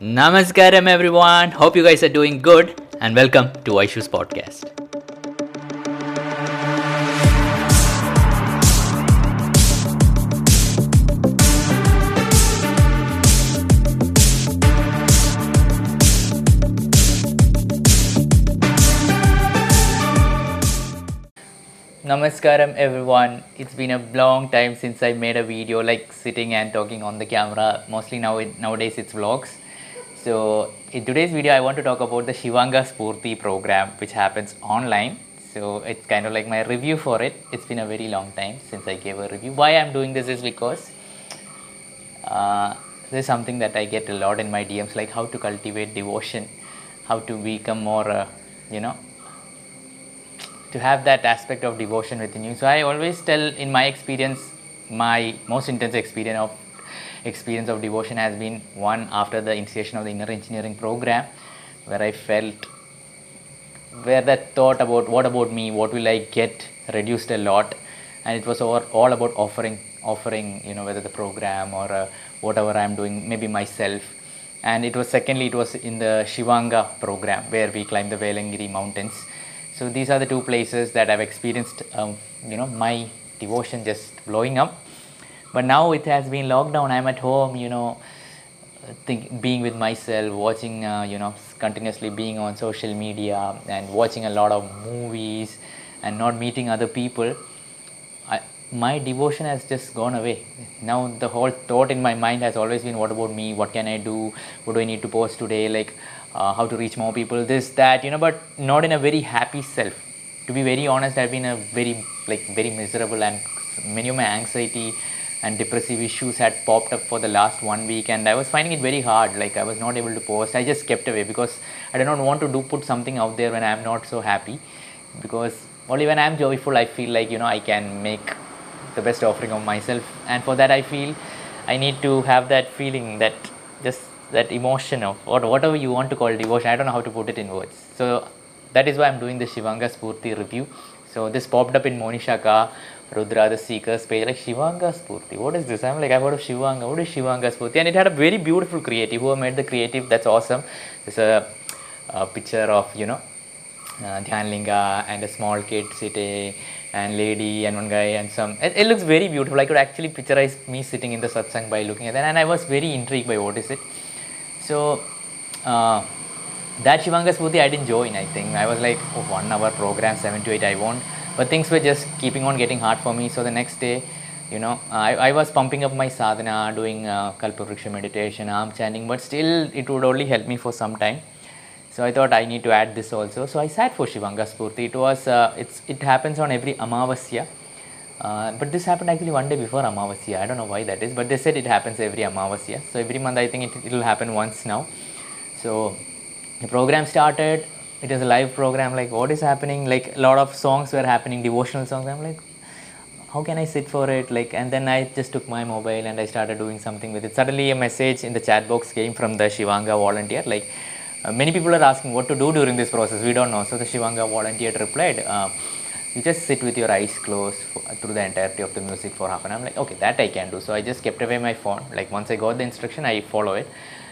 Namaskaram, 0.00 0.88
everyone. 0.88 1.50
Hope 1.50 1.76
you 1.76 1.82
guys 1.82 2.02
are 2.02 2.08
doing 2.08 2.38
good, 2.40 2.80
and 3.02 3.14
welcome 3.14 3.52
to 3.64 3.72
Aishu's 3.72 4.08
podcast. 4.08 4.64
Namaskaram, 22.02 22.74
everyone. 22.76 23.44
It's 23.58 23.74
been 23.74 23.90
a 23.90 23.98
long 24.14 24.48
time 24.48 24.76
since 24.76 25.02
I 25.02 25.12
made 25.12 25.36
a 25.36 25.44
video 25.44 25.82
like 25.82 26.10
sitting 26.10 26.54
and 26.54 26.72
talking 26.72 27.02
on 27.02 27.18
the 27.18 27.26
camera. 27.26 27.84
Mostly 27.90 28.18
now 28.18 28.38
nowadays 28.58 28.96
it's 28.96 29.12
vlogs. 29.12 29.59
So 30.22 30.70
in 30.92 31.06
today's 31.06 31.30
video, 31.30 31.54
I 31.54 31.60
want 31.60 31.78
to 31.78 31.82
talk 31.82 32.00
about 32.00 32.26
the 32.26 32.34
Shivanga 32.34 32.84
Spurti 32.84 33.38
program, 33.38 33.88
which 33.96 34.12
happens 34.12 34.54
online. 34.60 35.18
So 35.54 35.78
it's 35.78 36.04
kind 36.04 36.26
of 36.26 36.34
like 36.34 36.46
my 36.46 36.62
review 36.66 36.98
for 36.98 37.22
it. 37.22 37.32
It's 37.52 37.64
been 37.64 37.78
a 37.78 37.86
very 37.86 38.06
long 38.08 38.30
time 38.32 38.58
since 38.68 38.86
I 38.86 38.96
gave 38.96 39.18
a 39.18 39.28
review. 39.28 39.52
Why 39.52 39.76
I'm 39.76 39.94
doing 39.94 40.12
this 40.12 40.28
is 40.28 40.42
because 40.42 40.90
uh, 42.24 42.74
there's 43.10 43.24
something 43.24 43.60
that 43.60 43.74
I 43.74 43.86
get 43.86 44.10
a 44.10 44.12
lot 44.12 44.40
in 44.40 44.50
my 44.50 44.62
DMs, 44.62 44.94
like 44.94 45.08
how 45.08 45.24
to 45.24 45.38
cultivate 45.38 45.94
devotion, 45.94 46.50
how 47.06 47.20
to 47.20 47.38
become 47.38 47.82
more, 47.82 48.06
uh, 48.06 48.26
you 48.70 48.80
know, 48.80 48.96
to 50.72 50.78
have 50.78 51.04
that 51.04 51.24
aspect 51.24 51.64
of 51.64 51.78
devotion 51.78 52.18
within 52.18 52.44
you. 52.44 52.54
So 52.54 52.66
I 52.66 52.82
always 52.82 53.22
tell, 53.22 53.40
in 53.40 53.72
my 53.72 53.86
experience, 53.86 54.52
my 54.90 55.34
most 55.48 55.70
intense 55.70 55.94
experience 55.94 56.40
of 56.40 56.50
experience 57.24 57.68
of 57.68 57.80
devotion 57.82 58.16
has 58.16 58.36
been 58.38 58.60
one 58.74 59.08
after 59.10 59.40
the 59.40 59.54
initiation 59.54 59.98
of 59.98 60.04
the 60.04 60.10
inner 60.10 60.30
engineering 60.30 60.74
program, 60.74 61.26
where 61.86 62.02
I 62.02 62.12
felt 62.12 62.66
where 64.04 64.22
that 64.22 64.54
thought 64.54 64.80
about 64.80 65.08
what 65.08 65.26
about 65.26 65.52
me, 65.52 65.70
what 65.70 65.92
will 65.92 66.06
I 66.06 66.18
get 66.18 66.66
reduced 66.94 67.30
a 67.30 67.38
lot, 67.38 67.74
and 68.24 68.40
it 68.40 68.46
was 68.46 68.60
all, 68.60 68.82
all 68.92 69.12
about 69.12 69.32
offering, 69.36 69.78
offering, 70.02 70.62
you 70.64 70.74
know, 70.74 70.84
whether 70.84 71.00
the 71.00 71.08
program 71.08 71.74
or 71.74 71.90
uh, 71.90 72.08
whatever 72.40 72.70
I'm 72.70 72.94
doing, 72.94 73.28
maybe 73.28 73.46
myself. 73.48 74.02
And 74.62 74.84
it 74.84 74.94
was 74.94 75.08
secondly, 75.08 75.46
it 75.46 75.54
was 75.54 75.74
in 75.74 75.98
the 75.98 76.24
Shivanga 76.26 77.00
program 77.00 77.50
where 77.50 77.70
we 77.70 77.84
climbed 77.84 78.12
the 78.12 78.16
Velliangiri 78.16 78.70
mountains 78.70 79.14
so 79.80 79.88
these 79.88 80.10
are 80.10 80.18
the 80.18 80.26
two 80.26 80.42
places 80.42 80.92
that 80.92 81.08
I've 81.08 81.20
experienced, 81.20 81.82
um, 81.94 82.18
you 82.46 82.58
know, 82.58 82.66
my 82.66 83.08
devotion 83.38 83.82
just 83.82 84.12
blowing 84.26 84.58
up. 84.58 84.78
But 85.52 85.64
now 85.64 85.92
it 85.92 86.04
has 86.04 86.28
been 86.28 86.46
lockdown. 86.46 86.90
I'm 86.90 87.06
at 87.06 87.18
home, 87.18 87.56
you 87.56 87.68
know, 87.68 87.98
think, 89.06 89.40
being 89.40 89.62
with 89.62 89.76
myself, 89.76 90.32
watching, 90.32 90.84
uh, 90.84 91.02
you 91.02 91.18
know, 91.18 91.34
continuously 91.58 92.10
being 92.10 92.38
on 92.38 92.56
social 92.56 92.94
media 92.94 93.56
and 93.68 93.88
watching 93.92 94.26
a 94.26 94.30
lot 94.30 94.52
of 94.52 94.70
movies 94.84 95.58
and 96.02 96.18
not 96.18 96.36
meeting 96.36 96.68
other 96.68 96.86
people. 96.86 97.36
I, 98.28 98.40
my 98.72 98.98
devotion 98.98 99.46
has 99.46 99.64
just 99.64 99.92
gone 99.94 100.14
away. 100.14 100.46
Now 100.82 101.08
the 101.08 101.28
whole 101.28 101.50
thought 101.50 101.90
in 101.90 102.00
my 102.00 102.14
mind 102.14 102.42
has 102.42 102.56
always 102.56 102.82
been, 102.82 102.96
what 102.96 103.10
about 103.10 103.32
me? 103.32 103.52
What 103.54 103.72
can 103.72 103.86
I 103.86 103.98
do? 103.98 104.32
What 104.64 104.74
do 104.74 104.80
I 104.80 104.84
need 104.84 105.02
to 105.02 105.08
post 105.08 105.38
today? 105.38 105.68
Like 105.68 105.92
uh, 106.34 106.54
how 106.54 106.66
to 106.66 106.76
reach 106.76 106.96
more 106.96 107.12
people, 107.12 107.44
this, 107.44 107.70
that, 107.70 108.04
you 108.04 108.10
know, 108.10 108.18
but 108.18 108.40
not 108.56 108.84
in 108.84 108.92
a 108.92 108.98
very 108.98 109.20
happy 109.20 109.62
self. 109.62 109.94
To 110.46 110.52
be 110.52 110.62
very 110.62 110.86
honest, 110.86 111.18
I've 111.18 111.30
been 111.30 111.44
a 111.44 111.56
very, 111.56 112.04
like, 112.26 112.46
very 112.54 112.70
miserable 112.70 113.22
and 113.22 113.40
many 113.84 114.08
of 114.08 114.16
my 114.16 114.24
anxiety 114.24 114.92
and 115.42 115.56
depressive 115.56 116.00
issues 116.00 116.36
had 116.36 116.54
popped 116.66 116.92
up 116.92 117.00
for 117.00 117.18
the 117.18 117.28
last 117.28 117.62
one 117.62 117.86
week 117.86 118.10
and 118.10 118.28
I 118.28 118.34
was 118.34 118.48
finding 118.48 118.72
it 118.72 118.80
very 118.80 119.00
hard. 119.00 119.36
Like, 119.36 119.56
I 119.56 119.64
was 119.64 119.78
not 119.78 119.96
able 119.96 120.14
to 120.14 120.20
post. 120.20 120.54
I 120.54 120.64
just 120.64 120.86
kept 120.86 121.08
away 121.08 121.22
because 121.22 121.58
I 121.94 121.98
did 121.98 122.04
not 122.04 122.18
want 122.18 122.40
to 122.40 122.48
do 122.48 122.62
put 122.62 122.84
something 122.84 123.16
out 123.18 123.36
there 123.36 123.50
when 123.50 123.64
I'm 123.64 123.82
not 123.82 124.06
so 124.06 124.20
happy. 124.20 124.60
Because 125.22 125.66
only 125.88 126.06
when 126.06 126.18
I'm 126.18 126.36
joyful, 126.36 126.76
I 126.76 126.84
feel 126.84 127.10
like, 127.10 127.30
you 127.30 127.38
know, 127.38 127.46
I 127.46 127.60
can 127.60 128.02
make 128.02 128.34
the 128.94 129.02
best 129.02 129.24
offering 129.24 129.52
of 129.52 129.64
myself. 129.64 130.04
And 130.26 130.44
for 130.44 130.56
that, 130.56 130.70
I 130.70 130.82
feel 130.82 131.14
I 131.66 131.76
need 131.76 132.02
to 132.02 132.22
have 132.22 132.48
that 132.48 132.72
feeling 132.72 133.18
that 133.18 133.34
just 133.82 134.02
that 134.32 134.52
emotion 134.52 135.02
of 135.02 135.16
or 135.26 135.40
whatever 135.40 135.74
you 135.74 135.90
want 135.90 136.10
to 136.10 136.16
call 136.16 136.36
devotion. 136.36 136.68
I 136.68 136.76
don't 136.76 136.86
know 136.86 136.92
how 136.92 137.00
to 137.00 137.10
put 137.10 137.28
it 137.28 137.38
in 137.38 137.48
words. 137.48 137.76
So 137.96 138.28
that 138.72 138.86
is 138.86 138.98
why 138.98 139.08
I'm 139.08 139.18
doing 139.18 139.38
the 139.38 139.46
Shivanga 139.46 139.90
Spurti 139.90 140.36
review. 140.36 140.66
So 141.12 141.28
this 141.28 141.46
popped 141.46 141.74
up 141.74 141.86
in 141.86 141.98
Monishaka, 141.98 142.70
Rudra 143.14 143.48
the 143.48 143.58
Seekers 143.58 144.06
page, 144.06 144.26
like 144.26 144.36
Shivanga 144.36 144.92
Spurti. 144.92 145.36
What 145.36 145.56
is 145.56 145.66
this? 145.66 145.82
I'm 145.84 146.00
like, 146.00 146.10
I've 146.10 146.22
heard 146.22 146.34
of 146.34 146.40
Shivanga. 146.40 146.88
What 146.88 146.98
is 147.00 147.08
Shivanga 147.08 147.52
Spurti? 147.52 147.76
And 147.76 147.88
it 147.88 147.94
had 147.94 148.06
a 148.06 148.10
very 148.10 148.38
beautiful 148.38 148.80
creative. 148.80 149.20
Who 149.20 149.34
made 149.36 149.56
the 149.56 149.64
creative? 149.64 150.08
That's 150.08 150.26
awesome. 150.26 150.62
It's 151.06 151.18
a, 151.18 151.46
a 152.08 152.26
picture 152.26 152.68
of, 152.78 152.94
you 152.94 153.06
know, 153.06 153.20
uh, 154.00 154.20
Dhyanalinga 154.22 155.04
and 155.08 155.22
a 155.24 155.28
small 155.28 155.62
kid 155.62 155.86
sitting 155.94 156.54
and 156.92 157.16
lady 157.16 157.66
and 157.66 157.76
one 157.76 157.88
guy 157.88 158.16
and 158.18 158.30
some 158.30 158.58
it, 158.60 158.72
it, 158.76 158.86
looks 158.88 159.04
very 159.04 159.28
beautiful 159.28 159.60
i 159.60 159.64
could 159.64 159.76
actually 159.76 160.08
picturize 160.08 160.56
me 160.66 160.82
sitting 160.82 161.12
in 161.12 161.20
the 161.20 161.28
satsang 161.28 161.70
by 161.70 161.84
looking 161.84 162.08
at 162.08 162.14
that 162.14 162.24
and 162.24 162.36
i 162.36 162.44
was 162.44 162.64
very 162.64 162.92
intrigued 162.92 163.28
by 163.28 163.38
what 163.38 163.56
is 163.56 163.70
it 163.70 163.78
so 164.60 165.00
uh, 165.64 166.04
that 166.82 167.00
Shivanga 167.00 167.34
Spurti 167.34 167.60
I 167.60 167.68
didn't 167.68 167.86
join. 167.86 168.16
I 168.16 168.24
think 168.26 168.54
I 168.54 168.66
was 168.66 168.80
like 168.80 168.98
oh, 169.14 169.22
one 169.28 169.50
hour 169.52 169.70
program, 169.72 170.16
seven 170.16 170.42
to 170.42 170.52
eight. 170.52 170.64
I 170.64 170.74
won't. 170.74 171.02
But 171.40 171.48
things 171.48 171.70
were 171.70 171.80
just 171.80 172.06
keeping 172.18 172.44
on 172.44 172.58
getting 172.58 172.80
hard 172.80 172.98
for 172.98 173.14
me. 173.14 173.30
So 173.30 173.42
the 173.42 173.50
next 173.50 173.80
day, 173.80 174.02
you 174.50 174.58
know, 174.58 174.78
I, 174.90 175.16
I 175.28 175.32
was 175.32 175.50
pumping 175.50 175.84
up 175.84 175.94
my 175.94 176.08
sadhana, 176.08 176.70
doing 176.76 177.06
uh, 177.06 177.32
Kalpavriksha 177.40 177.90
meditation, 177.90 178.50
arm 178.50 178.72
chanting, 178.72 179.08
but 179.08 179.22
still 179.22 179.70
it 179.72 179.88
would 179.88 180.04
only 180.04 180.26
help 180.26 180.46
me 180.46 180.58
for 180.58 180.70
some 180.70 180.96
time. 180.96 181.20
So 181.92 182.04
I 182.04 182.12
thought 182.12 182.34
I 182.34 182.44
need 182.44 182.62
to 182.64 182.72
add 182.72 182.94
this 182.94 183.14
also. 183.14 183.46
So 183.46 183.58
I 183.58 183.68
sat 183.68 183.96
for 183.96 184.04
Shivanga 184.04 184.46
Spurti. 184.52 184.84
It 184.90 184.94
was 184.94 185.26
uh, 185.26 185.54
it's 185.56 185.80
it 185.88 186.02
happens 186.02 186.38
on 186.38 186.52
every 186.52 186.74
Amavasya. 186.74 187.46
Uh, 188.20 188.52
but 188.58 188.70
this 188.70 188.84
happened 188.84 189.08
actually 189.08 189.30
one 189.30 189.48
day 189.48 189.56
before 189.56 189.82
Amavasya. 189.82 190.42
I 190.42 190.46
don't 190.46 190.58
know 190.58 190.70
why 190.76 190.84
that 190.84 191.02
is, 191.02 191.14
but 191.14 191.30
they 191.30 191.38
said 191.38 191.56
it 191.56 191.66
happens 191.66 192.00
every 192.00 192.24
Amavasya. 192.24 192.82
So 192.92 193.00
every 193.00 193.18
month 193.18 193.38
I 193.38 193.48
think 193.48 193.74
it 193.86 193.90
will 193.90 194.02
happen 194.02 194.34
once 194.34 194.66
now. 194.66 194.86
So 195.62 195.96
the 196.60 196.68
program 196.68 197.06
started. 197.06 197.64
It 198.02 198.10
is 198.10 198.22
a 198.22 198.24
live 198.24 198.54
program. 198.54 198.94
Like 198.94 199.10
what 199.10 199.30
is 199.30 199.40
happening? 199.40 199.86
Like 199.86 200.16
a 200.16 200.20
lot 200.20 200.38
of 200.38 200.54
songs 200.54 200.92
were 200.92 201.02
happening, 201.02 201.42
devotional 201.42 201.84
songs. 201.84 202.06
I'm 202.06 202.22
like, 202.22 202.40
how 203.32 203.44
can 203.44 203.58
I 203.58 203.64
sit 203.64 203.88
for 203.88 204.08
it? 204.10 204.30
Like, 204.30 204.54
and 204.54 204.72
then 204.72 204.88
I 204.88 205.04
just 205.04 205.32
took 205.32 205.48
my 205.48 205.64
mobile 205.64 206.06
and 206.10 206.18
I 206.18 206.26
started 206.26 206.58
doing 206.58 206.78
something 206.78 207.12
with 207.12 207.24
it. 207.24 207.34
Suddenly 207.34 207.70
a 207.70 207.74
message 207.74 208.24
in 208.24 208.32
the 208.32 208.40
chat 208.40 208.66
box 208.66 208.92
came 208.92 209.12
from 209.12 209.34
the 209.34 209.44
Shivanga 209.44 209.98
volunteer. 209.98 210.42
Like, 210.46 210.68
uh, 211.24 211.30
many 211.30 211.52
people 211.52 211.74
are 211.74 211.82
asking 211.82 212.14
what 212.14 212.26
to 212.28 212.34
do 212.34 212.52
during 212.52 212.76
this 212.76 212.90
process. 212.90 213.22
We 213.22 213.34
don't 213.34 213.50
know. 213.50 213.64
So 213.64 213.76
the 213.76 213.84
Shivanga 213.84 214.28
volunteer 214.28 214.72
replied. 214.80 215.20
Uh, 215.20 215.50
you 216.14 216.22
just 216.22 216.42
sit 216.42 216.62
with 216.62 216.76
your 216.76 216.90
eyes 216.90 217.16
closed 217.18 217.58
for, 217.58 217.80
through 217.96 218.14
the 218.14 218.24
entirety 218.24 218.62
of 218.62 218.74
the 218.74 218.80
music 218.80 219.12
for 219.12 219.28
half 219.28 219.44
an 219.44 219.52
hour. 219.52 219.58
I'm 219.58 219.64
like, 219.64 219.76
okay, 219.76 219.94
that 219.96 220.18
I 220.18 220.28
can 220.28 220.50
do. 220.50 220.60
So 220.60 220.74
I 220.74 220.80
just 220.80 221.02
kept 221.04 221.22
away 221.22 221.38
my 221.38 221.54
phone. 221.54 221.84
Like 221.94 222.10
once 222.10 222.30
I 222.30 222.36
got 222.36 222.58
the 222.58 222.64
instruction, 222.64 223.04
I 223.04 223.20
follow 223.20 223.52
it, 223.54 223.68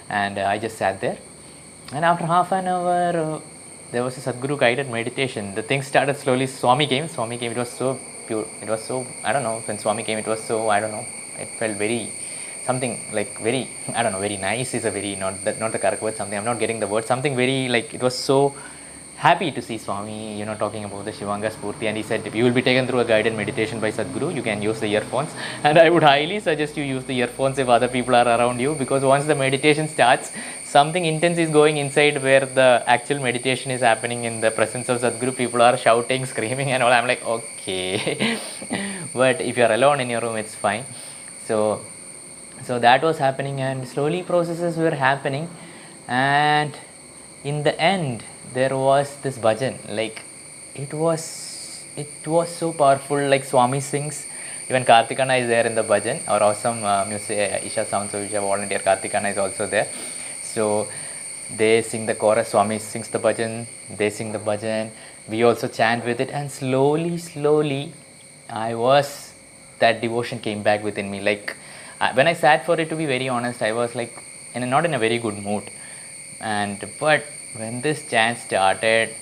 and 0.08 0.38
uh, 0.38 0.42
I 0.42 0.58
just 0.58 0.76
sat 0.76 1.00
there. 1.00 1.18
And 1.92 2.04
after 2.04 2.26
half 2.26 2.52
an 2.52 2.68
hour, 2.68 3.16
uh, 3.16 3.40
there 3.92 4.04
was 4.04 4.16
a 4.18 4.20
Sadhguru 4.20 4.58
guided 4.58 4.90
meditation. 4.90 5.54
The 5.54 5.62
thing 5.62 5.82
started 5.82 6.16
slowly. 6.16 6.46
Swami 6.46 6.86
came. 6.86 7.08
Swami 7.08 7.38
came. 7.38 7.52
It 7.52 7.58
was 7.58 7.70
so 7.70 7.98
pure. 8.26 8.46
It 8.62 8.68
was 8.68 8.82
so 8.82 9.06
I 9.24 9.32
don't 9.32 9.42
know. 9.42 9.60
When 9.66 9.78
Swami 9.78 10.02
came, 10.02 10.18
it 10.18 10.26
was 10.26 10.42
so 10.42 10.68
I 10.68 10.80
don't 10.80 10.90
know. 10.90 11.06
It 11.38 11.48
felt 11.60 11.76
very 11.76 12.10
something 12.66 13.00
like 13.12 13.38
very 13.40 13.62
I 13.94 14.02
don't 14.02 14.12
know. 14.12 14.20
Very 14.20 14.36
nice 14.36 14.74
is 14.74 14.84
a 14.84 14.90
very 14.90 15.16
not 15.16 15.34
not 15.58 15.72
the 15.72 15.78
correct 15.78 16.02
word. 16.02 16.16
Something 16.16 16.38
I'm 16.38 16.44
not 16.44 16.58
getting 16.58 16.80
the 16.80 16.90
word. 16.94 17.06
Something 17.06 17.34
very 17.36 17.68
like 17.68 17.94
it 17.94 18.02
was 18.02 18.16
so 18.16 18.54
happy 19.18 19.50
to 19.50 19.60
see 19.60 19.76
Swami, 19.78 20.38
you 20.38 20.44
know, 20.44 20.54
talking 20.54 20.84
about 20.84 21.04
the 21.04 21.10
Shivanga 21.10 21.50
Spurti 21.50 21.86
and 21.88 21.96
he 21.96 22.04
said, 22.04 22.32
you 22.32 22.44
will 22.44 22.52
be 22.52 22.62
taken 22.62 22.86
through 22.86 23.00
a 23.00 23.04
guided 23.04 23.34
meditation 23.34 23.80
by 23.80 23.90
Sadhguru, 23.90 24.32
you 24.32 24.42
can 24.42 24.62
use 24.62 24.78
the 24.78 24.86
earphones. 24.86 25.34
And 25.64 25.76
I 25.76 25.90
would 25.90 26.04
highly 26.04 26.38
suggest 26.38 26.76
you 26.76 26.84
use 26.84 27.04
the 27.04 27.18
earphones 27.18 27.58
if 27.58 27.68
other 27.68 27.88
people 27.88 28.14
are 28.14 28.28
around 28.28 28.60
you 28.60 28.76
because 28.76 29.02
once 29.02 29.26
the 29.26 29.34
meditation 29.34 29.88
starts, 29.88 30.30
something 30.64 31.04
intense 31.04 31.36
is 31.36 31.50
going 31.50 31.78
inside 31.78 32.22
where 32.22 32.46
the 32.46 32.84
actual 32.86 33.18
meditation 33.18 33.72
is 33.72 33.80
happening 33.80 34.22
in 34.22 34.40
the 34.40 34.52
presence 34.52 34.88
of 34.88 35.00
Sadhguru. 35.00 35.36
People 35.36 35.62
are 35.62 35.76
shouting, 35.76 36.24
screaming 36.32 36.70
and 36.70 36.84
all. 36.84 36.92
I'm 36.92 37.08
like, 37.08 37.24
okay. 37.26 38.38
but 39.12 39.40
if 39.40 39.56
you're 39.56 39.72
alone 39.72 39.98
in 39.98 40.10
your 40.10 40.20
room, 40.20 40.36
it's 40.36 40.54
fine. 40.54 40.84
So, 41.44 41.84
so 42.62 42.78
that 42.78 43.02
was 43.02 43.18
happening 43.18 43.60
and 43.60 43.88
slowly 43.88 44.22
processes 44.22 44.76
were 44.76 44.94
happening 44.94 45.48
and 46.06 46.72
in 47.42 47.64
the 47.64 47.80
end 47.80 48.22
there 48.54 48.76
was 48.76 49.16
this 49.22 49.38
bhajan 49.38 49.74
like 49.94 50.22
it 50.74 50.92
was 50.94 51.22
it 51.96 52.26
was 52.26 52.48
so 52.54 52.72
powerful 52.72 53.20
like 53.32 53.44
swami 53.44 53.80
sings. 53.80 54.26
Even 54.68 54.84
kartikana 54.84 55.40
is 55.40 55.48
there 55.48 55.66
in 55.66 55.74
the 55.74 55.82
bhajan. 55.82 56.20
Our 56.28 56.42
awesome 56.42 56.84
uh, 56.84 57.04
music 57.06 57.38
uh, 57.38 57.66
isha 57.66 57.84
sound 57.84 58.14
Isha 58.14 58.40
volunteer 58.40 58.78
kartikana 58.78 59.32
is 59.32 59.38
also 59.38 59.66
there. 59.66 59.88
So 60.42 60.86
they 61.56 61.82
sing 61.82 62.06
the 62.06 62.14
chorus 62.14 62.48
swami 62.48 62.78
sings 62.78 63.08
the 63.08 63.18
bhajan 63.18 63.66
they 63.96 64.10
sing 64.10 64.32
the 64.32 64.38
bhajan. 64.38 64.90
We 65.28 65.42
also 65.42 65.68
chant 65.68 66.04
with 66.04 66.20
it 66.20 66.30
and 66.30 66.50
slowly 66.50 67.18
slowly 67.18 67.92
i 68.48 68.74
was 68.74 69.32
that 69.78 70.00
devotion 70.00 70.38
came 70.38 70.62
back 70.62 70.82
within 70.84 71.10
me. 71.10 71.20
Like 71.20 71.56
uh, 72.00 72.12
when 72.12 72.26
i 72.28 72.32
sat 72.32 72.64
for 72.64 72.78
it 72.80 72.88
to 72.90 72.96
be 72.96 73.06
very 73.06 73.28
honest 73.28 73.62
i 73.62 73.72
was 73.72 73.94
like 73.94 74.14
not 74.56 74.84
in 74.84 74.94
a 74.94 74.98
very 74.98 75.18
good 75.18 75.38
mood. 75.48 75.64
And 76.40 76.88
but 77.00 77.24
when 77.58 77.80
this 77.80 78.08
chant 78.10 78.38
started 78.38 79.14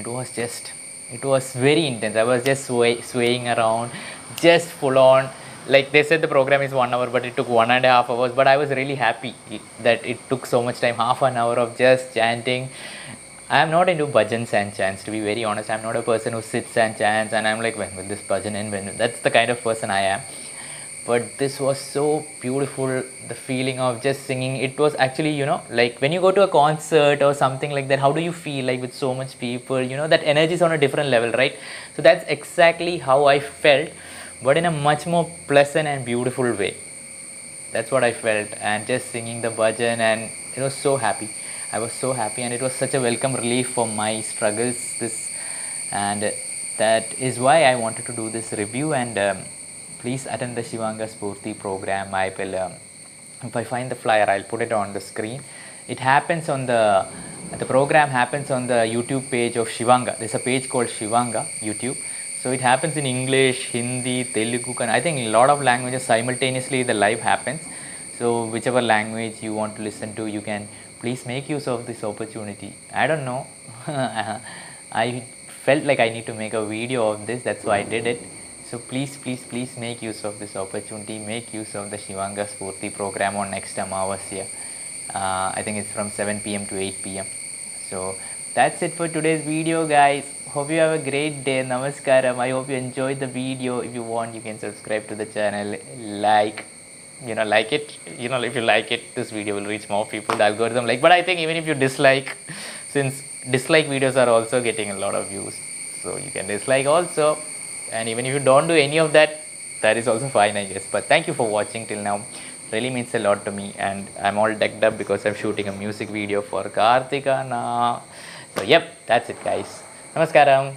it 0.00 0.06
was 0.06 0.34
just 0.34 0.72
it 1.12 1.22
was 1.22 1.52
very 1.52 1.86
intense. 1.86 2.16
I 2.16 2.24
was 2.24 2.42
just 2.42 2.64
sway, 2.64 3.02
swaying 3.02 3.46
around 3.46 3.90
just 4.36 4.68
full 4.68 4.96
on. 4.96 5.28
Like 5.66 5.92
they 5.92 6.02
said 6.02 6.22
the 6.22 6.28
program 6.28 6.62
is 6.62 6.72
one 6.72 6.94
hour 6.94 7.08
but 7.08 7.26
it 7.26 7.36
took 7.36 7.48
one 7.48 7.70
and 7.70 7.84
a 7.84 7.88
half 7.88 8.08
hours. 8.08 8.32
But 8.32 8.46
i 8.46 8.56
was 8.56 8.70
really 8.70 8.94
happy 8.94 9.34
that 9.80 10.06
it 10.06 10.18
took 10.30 10.46
so 10.46 10.62
much 10.62 10.80
time 10.80 10.94
half 10.94 11.20
an 11.22 11.36
hour 11.36 11.56
of 11.58 11.76
just 11.76 12.14
chanting. 12.14 12.70
I 13.50 13.58
am 13.58 13.70
not 13.70 13.90
into 13.90 14.06
bhajans 14.06 14.54
and 14.54 14.74
chants 14.74 15.04
to 15.04 15.10
be 15.10 15.20
very 15.20 15.44
honest. 15.44 15.68
I'm 15.68 15.82
not 15.82 15.96
a 15.96 16.02
person 16.02 16.32
who 16.32 16.40
sits 16.40 16.76
and 16.78 16.96
chants 16.96 17.34
and 17.34 17.46
i'm 17.46 17.60
like 17.60 17.76
when 17.76 17.94
will 17.94 18.04
this 18.04 18.22
bhajan 18.22 18.54
end? 18.54 18.72
When 18.72 18.96
that's 18.96 19.20
the 19.20 19.30
kind 19.30 19.50
of 19.50 19.60
person 19.62 19.90
i 19.90 20.00
am 20.00 20.20
but 21.04 21.36
this 21.38 21.58
was 21.58 21.78
so 21.80 22.24
beautiful 22.40 22.86
the 23.28 23.34
feeling 23.34 23.80
of 23.80 24.00
just 24.02 24.24
singing. 24.24 24.56
It 24.56 24.78
was 24.78 24.94
actually 24.96 25.30
you 25.30 25.46
know 25.46 25.60
like 25.70 26.00
when 26.00 26.12
you 26.12 26.20
go 26.20 26.30
to 26.30 26.42
a 26.42 26.48
concert 26.48 27.22
or 27.22 27.34
something 27.34 27.72
like 27.72 27.88
that 27.88 27.98
how 27.98 28.12
do 28.12 28.20
you 28.20 28.32
feel 28.32 28.64
like 28.64 28.80
with 28.80 28.94
so 28.94 29.14
much 29.14 29.38
people? 29.38 29.80
You 29.80 29.96
know 29.96 30.06
that 30.06 30.22
energy 30.22 30.54
is 30.54 30.62
on 30.62 30.72
a 30.72 30.78
different 30.78 31.08
level 31.08 31.32
right? 31.32 31.56
So 31.96 32.02
that's 32.02 32.24
exactly 32.28 32.98
how 32.98 33.24
i 33.26 33.40
felt 33.40 33.90
but 34.42 34.56
in 34.56 34.66
a 34.66 34.70
much 34.70 35.06
more 35.06 35.30
pleasant 35.48 35.88
and 35.88 36.04
beautiful 36.04 36.52
way. 36.52 36.76
That's 37.72 37.90
what 37.90 38.04
i 38.04 38.12
felt 38.12 38.48
and 38.60 38.86
just 38.86 39.10
singing 39.10 39.42
the 39.42 39.50
bhajan 39.50 39.98
and 39.98 40.30
it 40.54 40.60
was 40.60 40.74
so 40.74 40.96
happy. 40.96 41.30
I 41.72 41.78
was 41.78 41.92
so 41.92 42.12
happy 42.12 42.42
and 42.42 42.54
it 42.54 42.62
was 42.62 42.74
such 42.74 42.94
a 42.94 43.00
welcome 43.00 43.34
relief 43.34 43.70
for 43.70 43.88
my 43.88 44.20
struggles 44.20 44.98
this 45.00 45.32
and 45.90 46.32
that 46.78 47.18
is 47.18 47.38
why 47.38 47.64
i 47.64 47.74
wanted 47.74 48.06
to 48.06 48.12
do 48.12 48.30
this 48.30 48.52
review 48.52 48.94
and 48.94 49.18
um, 49.18 49.38
please 50.02 50.26
attend 50.34 50.56
the 50.56 50.62
Shivanga 50.62 51.06
Spurti 51.14 51.52
program. 51.56 52.12
I 52.12 52.32
will, 52.36 52.54
um, 52.56 52.72
if 53.42 53.54
I 53.56 53.62
find 53.62 53.88
the 53.90 53.94
flyer, 53.94 54.26
I'll 54.28 54.48
put 54.52 54.60
it 54.60 54.72
on 54.72 54.92
the 54.92 55.00
screen. 55.00 55.40
It 55.86 56.00
happens 56.00 56.48
on 56.48 56.66
the, 56.66 57.06
the 57.56 57.64
program 57.64 58.08
happens 58.08 58.50
on 58.50 58.66
the 58.66 58.80
YouTube 58.94 59.30
page 59.30 59.56
of 59.56 59.68
Shivanga. 59.68 60.18
There's 60.18 60.34
a 60.34 60.40
page 60.40 60.68
called 60.68 60.88
Shivanga 60.88 61.46
YouTube. 61.60 61.96
So 62.42 62.50
it 62.50 62.60
happens 62.60 62.96
in 62.96 63.06
English, 63.06 63.70
Hindi, 63.70 64.24
Telugu, 64.24 64.74
and 64.80 64.90
I 64.90 65.00
think 65.00 65.18
a 65.18 65.30
lot 65.30 65.48
of 65.48 65.62
languages 65.62 66.02
simultaneously 66.02 66.82
the 66.82 66.94
live 66.94 67.20
happens. 67.20 67.60
So 68.18 68.46
whichever 68.46 68.82
language 68.82 69.36
you 69.40 69.54
want 69.54 69.76
to 69.76 69.82
listen 69.82 70.16
to, 70.16 70.26
you 70.26 70.40
can 70.40 70.66
please 70.98 71.24
make 71.26 71.48
use 71.48 71.68
of 71.68 71.86
this 71.86 72.02
opportunity. 72.02 72.74
I 72.92 73.06
don't 73.06 73.24
know. 73.24 73.46
I 74.92 75.24
felt 75.64 75.84
like 75.84 76.00
I 76.00 76.08
need 76.08 76.26
to 76.26 76.34
make 76.34 76.54
a 76.54 76.64
video 76.66 77.08
of 77.12 77.26
this. 77.28 77.44
That's 77.44 77.64
why 77.64 77.78
I 77.78 77.82
did 77.84 78.08
it. 78.08 78.20
So 78.72 78.78
please, 78.78 79.18
please, 79.18 79.44
please 79.44 79.76
make 79.76 80.00
use 80.00 80.24
of 80.24 80.38
this 80.38 80.56
opportunity. 80.56 81.18
Make 81.18 81.52
use 81.52 81.74
of 81.74 81.90
the 81.90 81.98
Shivanga 81.98 82.48
Spurti 82.48 82.90
program 82.90 83.36
on 83.36 83.50
next 83.50 83.76
Amavasya. 83.76 84.46
Uh, 85.14 85.52
I 85.54 85.60
think 85.62 85.76
it's 85.76 85.90
from 85.90 86.08
7 86.08 86.40
p.m. 86.40 86.64
to 86.68 86.78
8 86.78 87.02
p.m. 87.02 87.26
So 87.90 88.14
that's 88.54 88.80
it 88.80 88.94
for 88.94 89.08
today's 89.08 89.44
video, 89.44 89.86
guys. 89.86 90.24
Hope 90.48 90.70
you 90.70 90.78
have 90.78 90.98
a 90.98 91.10
great 91.10 91.44
day. 91.44 91.62
Namaskaram. 91.62 92.38
I 92.38 92.48
hope 92.48 92.70
you 92.70 92.76
enjoyed 92.76 93.20
the 93.20 93.26
video. 93.26 93.80
If 93.80 93.92
you 93.92 94.02
want, 94.02 94.34
you 94.34 94.40
can 94.40 94.58
subscribe 94.58 95.06
to 95.08 95.16
the 95.16 95.26
channel, 95.26 95.76
like, 95.98 96.64
you 97.26 97.34
know, 97.34 97.44
like 97.44 97.74
it. 97.74 97.98
You 98.16 98.30
know, 98.30 98.42
if 98.42 98.56
you 98.56 98.62
like 98.62 98.90
it, 98.90 99.14
this 99.14 99.32
video 99.32 99.56
will 99.56 99.66
reach 99.66 99.86
more 99.90 100.06
people. 100.06 100.34
The 100.34 100.44
algorithm 100.44 100.86
like, 100.86 101.02
but 101.02 101.12
I 101.12 101.22
think 101.22 101.40
even 101.40 101.56
if 101.56 101.66
you 101.66 101.74
dislike, 101.74 102.38
since 102.88 103.22
dislike 103.50 103.84
videos 103.88 104.16
are 104.16 104.30
also 104.30 104.62
getting 104.62 104.92
a 104.92 104.98
lot 104.98 105.14
of 105.14 105.28
views, 105.28 105.58
so 106.02 106.16
you 106.16 106.30
can 106.30 106.46
dislike 106.46 106.86
also 106.86 107.36
and 107.92 108.08
even 108.08 108.26
if 108.26 108.32
you 108.34 108.40
don't 108.40 108.66
do 108.66 108.74
any 108.74 108.98
of 108.98 109.12
that 109.12 109.40
that 109.82 109.96
is 109.96 110.08
also 110.08 110.28
fine 110.28 110.56
i 110.56 110.64
guess. 110.64 110.86
But 110.90 111.04
thank 111.04 111.26
you 111.26 111.34
for 111.34 111.48
watching 111.48 111.86
till 111.86 112.02
now. 112.02 112.22
Really 112.72 112.88
means 112.88 113.14
a 113.14 113.18
lot 113.18 113.44
to 113.44 113.52
me 113.52 113.74
and 113.76 114.08
i'm 114.18 114.38
all 114.38 114.52
decked 114.62 114.82
up 114.82 114.96
because 114.96 115.26
i'm 115.26 115.34
shooting 115.34 115.68
a 115.68 115.72
music 115.72 116.08
video 116.08 116.40
for 116.40 116.64
kartika 116.64 117.46
now. 117.46 118.02
So 118.56 118.62
yep 118.62 118.84
that's 119.06 119.28
it 119.28 119.42
guys. 119.44 119.82
Namaskaram 120.14 120.74